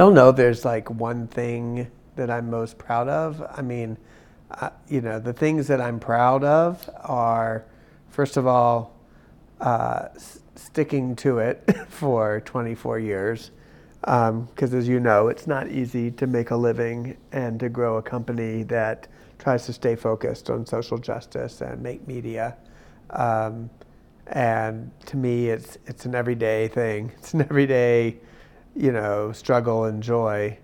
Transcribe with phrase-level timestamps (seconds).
[0.00, 3.42] don't know there's like one thing that I'm most proud of.
[3.54, 3.98] I mean,
[4.50, 7.66] uh, you know, the things that I'm proud of are,
[8.08, 8.96] first of all,
[9.60, 13.50] uh, s- sticking to it for 24 years.
[14.00, 18.02] Because as you know, it's not easy to make a living and to grow a
[18.02, 19.06] company that
[19.38, 22.56] tries to stay focused on social justice and make media.
[23.10, 23.68] Um,
[24.28, 27.12] and to me, it's it's an everyday thing.
[27.18, 28.16] It's an everyday,
[28.74, 30.58] you know, struggle and joy.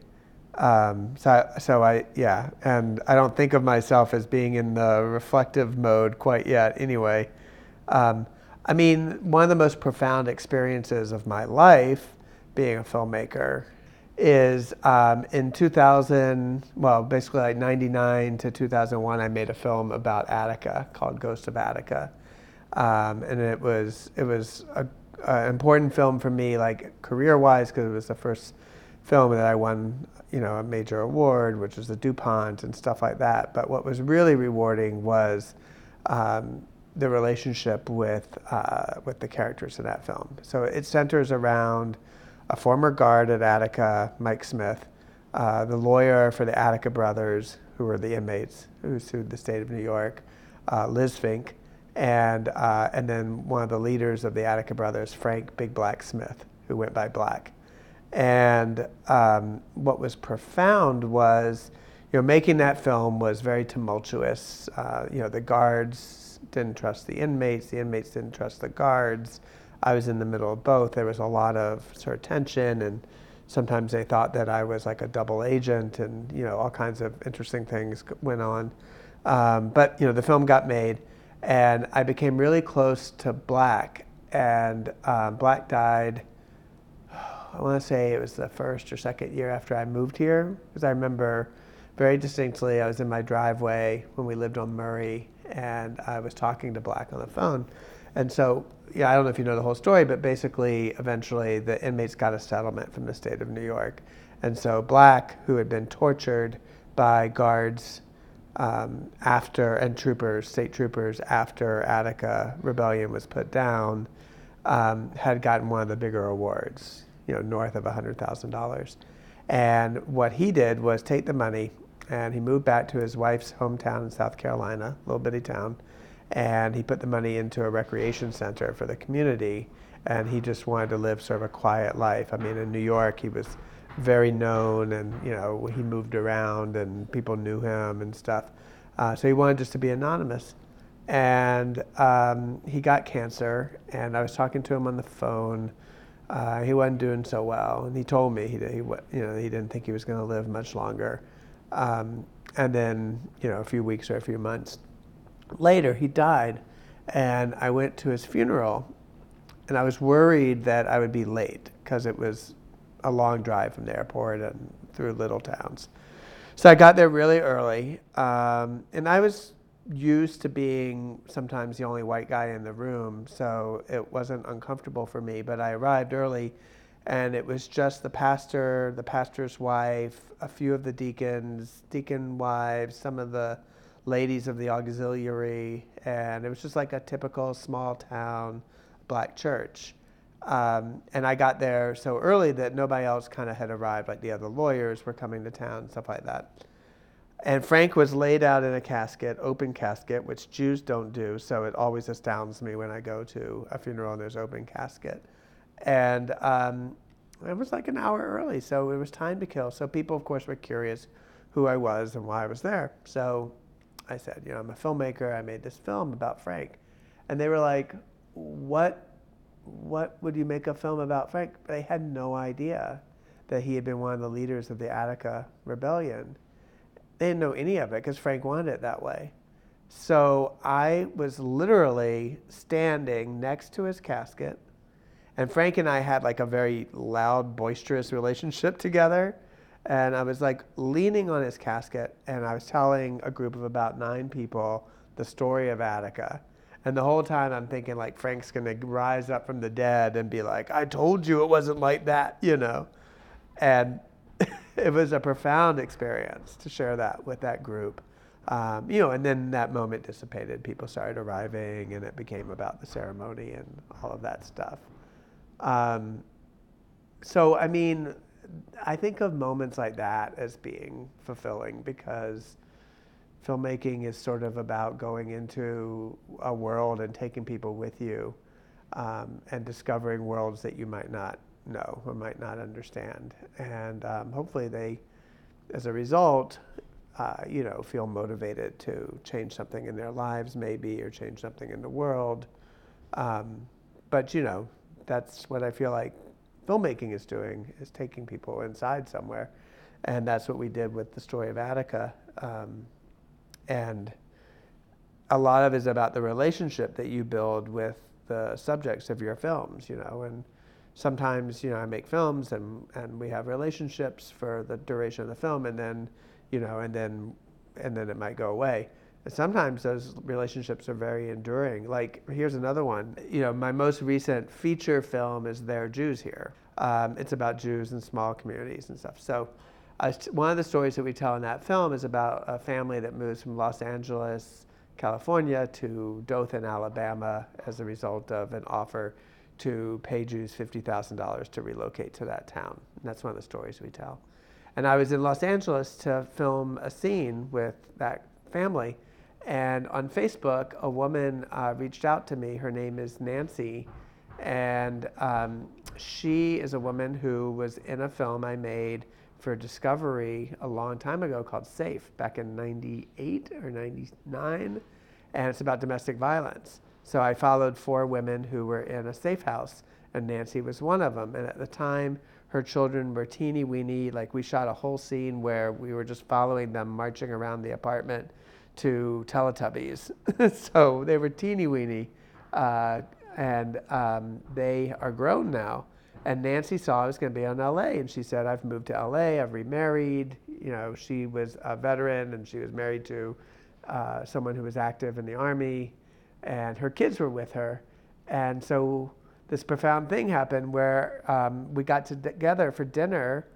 [0.55, 5.03] Um, so, so I, yeah, and I don't think of myself as being in the
[5.03, 6.81] reflective mode quite yet.
[6.81, 7.29] Anyway,
[7.89, 8.27] um,
[8.65, 12.15] I mean, one of the most profound experiences of my life,
[12.55, 13.67] being a filmmaker,
[14.19, 16.67] is um, in 2000.
[16.75, 21.57] Well, basically like 99 to 2001, I made a film about Attica called Ghost of
[21.57, 22.11] Attica,
[22.73, 24.87] um, and it was it was a,
[25.27, 28.55] important film for me, like career-wise, because it was the first
[29.05, 33.03] film that I won, you know, a major award, which was the DuPont and stuff
[33.03, 33.55] like that.
[33.55, 35.55] But what was really rewarding was
[36.07, 36.67] um,
[36.97, 40.37] the relationship with uh, with the characters in that film.
[40.43, 41.97] So it centers around
[42.49, 44.87] a former guard at Attica, Mike Smith,
[45.35, 49.63] uh, the lawyer for the Attica brothers, who were the inmates who sued the state
[49.63, 50.23] of New York,
[50.73, 51.55] uh, Liz Fink,
[51.97, 56.03] and uh, and then one of the leaders of the Attica brothers, Frank Big Black
[56.03, 57.53] Smith, who went by Black.
[58.13, 61.71] And um, what was profound was,
[62.13, 64.69] you know, making that film was very tumultuous.
[64.77, 69.41] Uh, you know, the guards didn't trust the inmates, the inmates didn't trust the guards.
[69.83, 70.93] I was in the middle of both.
[70.93, 73.07] There was a lot of sort of tension, and
[73.47, 77.01] sometimes they thought that I was like a double agent, and you know, all kinds
[77.01, 78.71] of interesting things went on.
[79.25, 80.99] Um, but you know, the film got made,
[81.47, 86.23] and I became really close to Black, and um, Black died
[87.57, 90.59] I want to say it was the first or second year after I moved here,
[90.69, 91.49] because I remember
[91.97, 96.35] very distinctly I was in my driveway when we lived on Murray, and I was
[96.35, 97.65] talking to Black on the phone.
[98.15, 101.59] And so, yeah, I don't know if you know the whole story, but basically, eventually,
[101.59, 104.03] the inmates got a settlement from the state of New York.
[104.43, 106.59] And so, Black, who had been tortured
[106.95, 108.03] by guards
[108.57, 114.09] um, after, and troopers, state troopers, after Attica rebellion was put down,
[114.65, 118.97] um, had gotten one of the bigger awards you know, north of $100,000.
[119.49, 121.71] And what he did was take the money
[122.09, 125.77] and he moved back to his wife's hometown in South Carolina, little bitty town,
[126.33, 129.69] and he put the money into a recreation center for the community.
[130.07, 132.33] And he just wanted to live sort of a quiet life.
[132.33, 133.57] I mean, in New York, he was
[133.99, 138.45] very known, and you know, he moved around, and people knew him and stuff.
[138.99, 140.55] Uh, so he wanted just to be anonymous.
[141.09, 145.73] And um, he got cancer, and I was talking to him on the phone
[146.29, 149.45] uh, he wasn't doing so well, and he told me he, he you know he
[149.45, 151.23] didn't think he was going to live much longer.
[151.73, 152.25] Um,
[152.57, 154.79] and then you know a few weeks or a few months
[155.59, 156.61] later, he died,
[157.09, 158.93] and I went to his funeral,
[159.69, 162.55] and I was worried that I would be late because it was
[163.05, 165.89] a long drive from the airport and through little towns.
[166.57, 169.53] So I got there really early, um, and I was
[169.93, 175.07] used to being sometimes the only white guy in the room, so it wasn't uncomfortable
[175.07, 175.43] for me.
[175.43, 176.53] But I arrived early,
[177.07, 182.39] and it was just the pastor, the pastor's wife, a few of the deacons, deacon
[182.39, 183.59] wives, some of the
[184.07, 188.63] ladies of the auxiliary, and it was just like a typical small town
[189.09, 189.95] black church.
[190.43, 194.21] Um, and I got there so early that nobody else kind of had arrived, like
[194.21, 196.65] the other lawyers were coming to town, stuff like that.
[197.45, 201.39] And Frank was laid out in a casket, open casket, which Jews don't do.
[201.39, 205.25] So it always astounds me when I go to a funeral and there's open casket.
[205.83, 206.97] And um,
[207.47, 209.71] it was like an hour early, so it was time to kill.
[209.71, 211.09] So people, of course, were curious
[211.51, 212.93] who I was and why I was there.
[213.05, 213.53] So
[214.09, 215.37] I said, you know, I'm a filmmaker.
[215.37, 216.79] I made this film about Frank,
[217.29, 217.95] and they were like,
[218.35, 219.06] "What?
[219.67, 223.03] What would you make a film about Frank?" They had no idea
[223.49, 226.37] that he had been one of the leaders of the Attica Rebellion
[227.19, 229.33] they didn't know any of it because Frank wanted it that way.
[229.89, 234.59] So I was literally standing next to his casket,
[235.37, 239.37] and Frank and I had like a very loud, boisterous relationship together.
[239.87, 243.63] And I was like leaning on his casket, and I was telling a group of
[243.63, 246.41] about nine people the story of Attica.
[246.87, 250.31] And the whole time I'm thinking like Frank's gonna rise up from the dead and
[250.31, 252.87] be like, I told you it wasn't like that, you know.
[253.57, 253.99] And
[254.77, 258.03] it was a profound experience to share that with that group.
[258.47, 260.63] Um, you know, and then that moment dissipated.
[260.63, 264.79] People started arriving, and it became about the ceremony and all of that stuff.
[265.59, 266.23] Um,
[267.21, 268.15] so, I mean,
[268.85, 272.57] I think of moments like that as being fulfilling because
[273.45, 278.35] filmmaking is sort of about going into a world and taking people with you
[278.93, 283.35] um, and discovering worlds that you might not know or might not understand.
[283.59, 285.01] And um, hopefully, they,
[285.75, 286.59] as a result,
[287.19, 291.71] uh, you know, feel motivated to change something in their lives, maybe, or change something
[291.71, 292.47] in the world.
[293.15, 293.67] Um,
[294.11, 294.69] but you know,
[295.07, 296.13] that's what I feel like
[296.67, 299.51] filmmaking is doing is taking people inside somewhere,
[300.05, 302.13] and that's what we did with the story of Attica.
[302.39, 302.87] Um,
[303.69, 304.13] and
[305.31, 307.97] a lot of it is about the relationship that you build with
[308.29, 310.45] the subjects of your films, you know, and
[310.95, 315.29] sometimes, you know, I make films and, and we have relationships for the duration of
[315.29, 316.09] the film and then,
[316.51, 317.35] you know, and then,
[317.77, 318.89] and then it might go away.
[319.25, 321.89] And sometimes those relationships are very enduring.
[321.89, 323.17] Like, here's another one.
[323.29, 326.55] You know, my most recent feature film is There Jews Here.
[326.79, 329.21] Um, it's about Jews in small communities and stuff.
[329.21, 329.49] So,
[330.01, 333.01] uh, one of the stories that we tell in that film is about a family
[333.01, 334.67] that moves from Los Angeles,
[334.97, 339.15] California to Dothan, Alabama, as a result of an offer
[339.59, 342.79] to pay Jews $50,000 to relocate to that town.
[342.97, 344.21] And that's one of the stories we tell.
[344.77, 348.97] And I was in Los Angeles to film a scene with that family.
[349.47, 352.57] And on Facebook, a woman uh, reached out to me.
[352.57, 353.89] Her name is Nancy.
[354.41, 359.07] And um, she is a woman who was in a film I made
[359.39, 364.81] for Discovery a long time ago called Safe, back in 98 or 99.
[365.35, 366.81] And it's about domestic violence.
[367.03, 369.85] So I followed four women who were in a safe house,
[370.15, 371.37] and Nancy was one of them.
[371.37, 372.19] And at the time,
[372.49, 374.11] her children were teeny weeny.
[374.11, 377.73] Like we shot a whole scene where we were just following them marching around the
[377.73, 378.31] apartment
[378.77, 380.11] to Teletubbies.
[380.55, 382.09] so they were teeny weeny,
[382.53, 383.03] uh,
[383.37, 385.85] and um, they are grown now.
[386.25, 388.87] And Nancy saw I was going to be on LA, and she said, "I've moved
[388.89, 389.41] to LA.
[389.41, 390.37] I've remarried.
[390.47, 393.37] You know, she was a veteran, and she was married to
[393.89, 395.95] uh, someone who was active in the army,
[396.43, 397.83] and her kids were with her.
[398.29, 399.13] And so
[399.49, 403.47] this profound thing happened where um, we got together for dinner,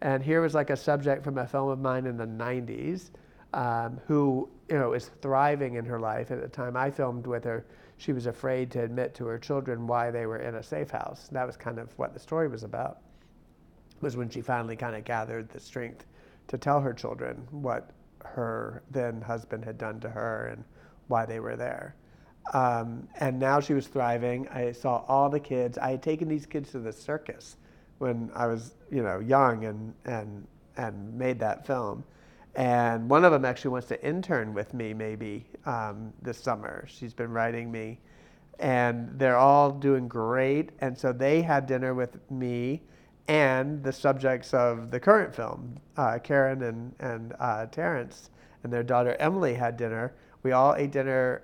[0.00, 3.10] and here was like a subject from a film of mine in the '90s."
[3.52, 6.30] Um, who you know is thriving in her life.
[6.30, 7.64] At the time I filmed with her,
[7.96, 11.28] she was afraid to admit to her children why they were in a safe house.
[11.32, 12.98] That was kind of what the story was about.
[14.00, 16.06] Was when she finally kind of gathered the strength
[16.48, 17.90] to tell her children what
[18.24, 20.64] her then husband had done to her and
[21.08, 21.94] why they were there.
[22.52, 24.48] Um, and now she was thriving.
[24.48, 25.78] I saw all the kids.
[25.78, 27.56] I had taken these kids to the circus
[27.98, 30.46] when I was, you know, young and and
[30.76, 32.04] and made that film.
[32.54, 36.84] And one of them actually wants to intern with me maybe um, this summer.
[36.88, 38.00] She's been writing me,
[38.58, 40.70] and they're all doing great.
[40.80, 42.82] And so they had dinner with me
[43.28, 48.30] and the subjects of the current film, uh, Karen and, and uh, Terrence,
[48.64, 50.12] and their daughter Emily had dinner.
[50.42, 51.42] We all ate dinner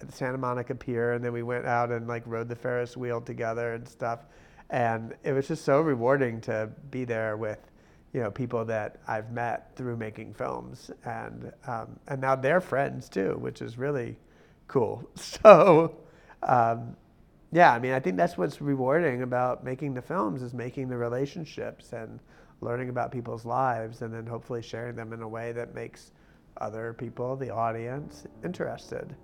[0.00, 2.96] at the Santa Monica Pier, and then we went out and like rode the Ferris
[2.96, 4.26] wheel together and stuff.
[4.70, 7.70] And it was just so rewarding to be there with
[8.12, 13.08] you know, people that I've met through making films, and um, and now they're friends
[13.08, 14.16] too, which is really
[14.68, 15.08] cool.
[15.16, 15.96] So,
[16.42, 16.96] um,
[17.52, 20.96] yeah, I mean, I think that's what's rewarding about making the films is making the
[20.96, 22.20] relationships and
[22.60, 26.12] learning about people's lives, and then hopefully sharing them in a way that makes
[26.60, 29.14] other people, the audience, interested.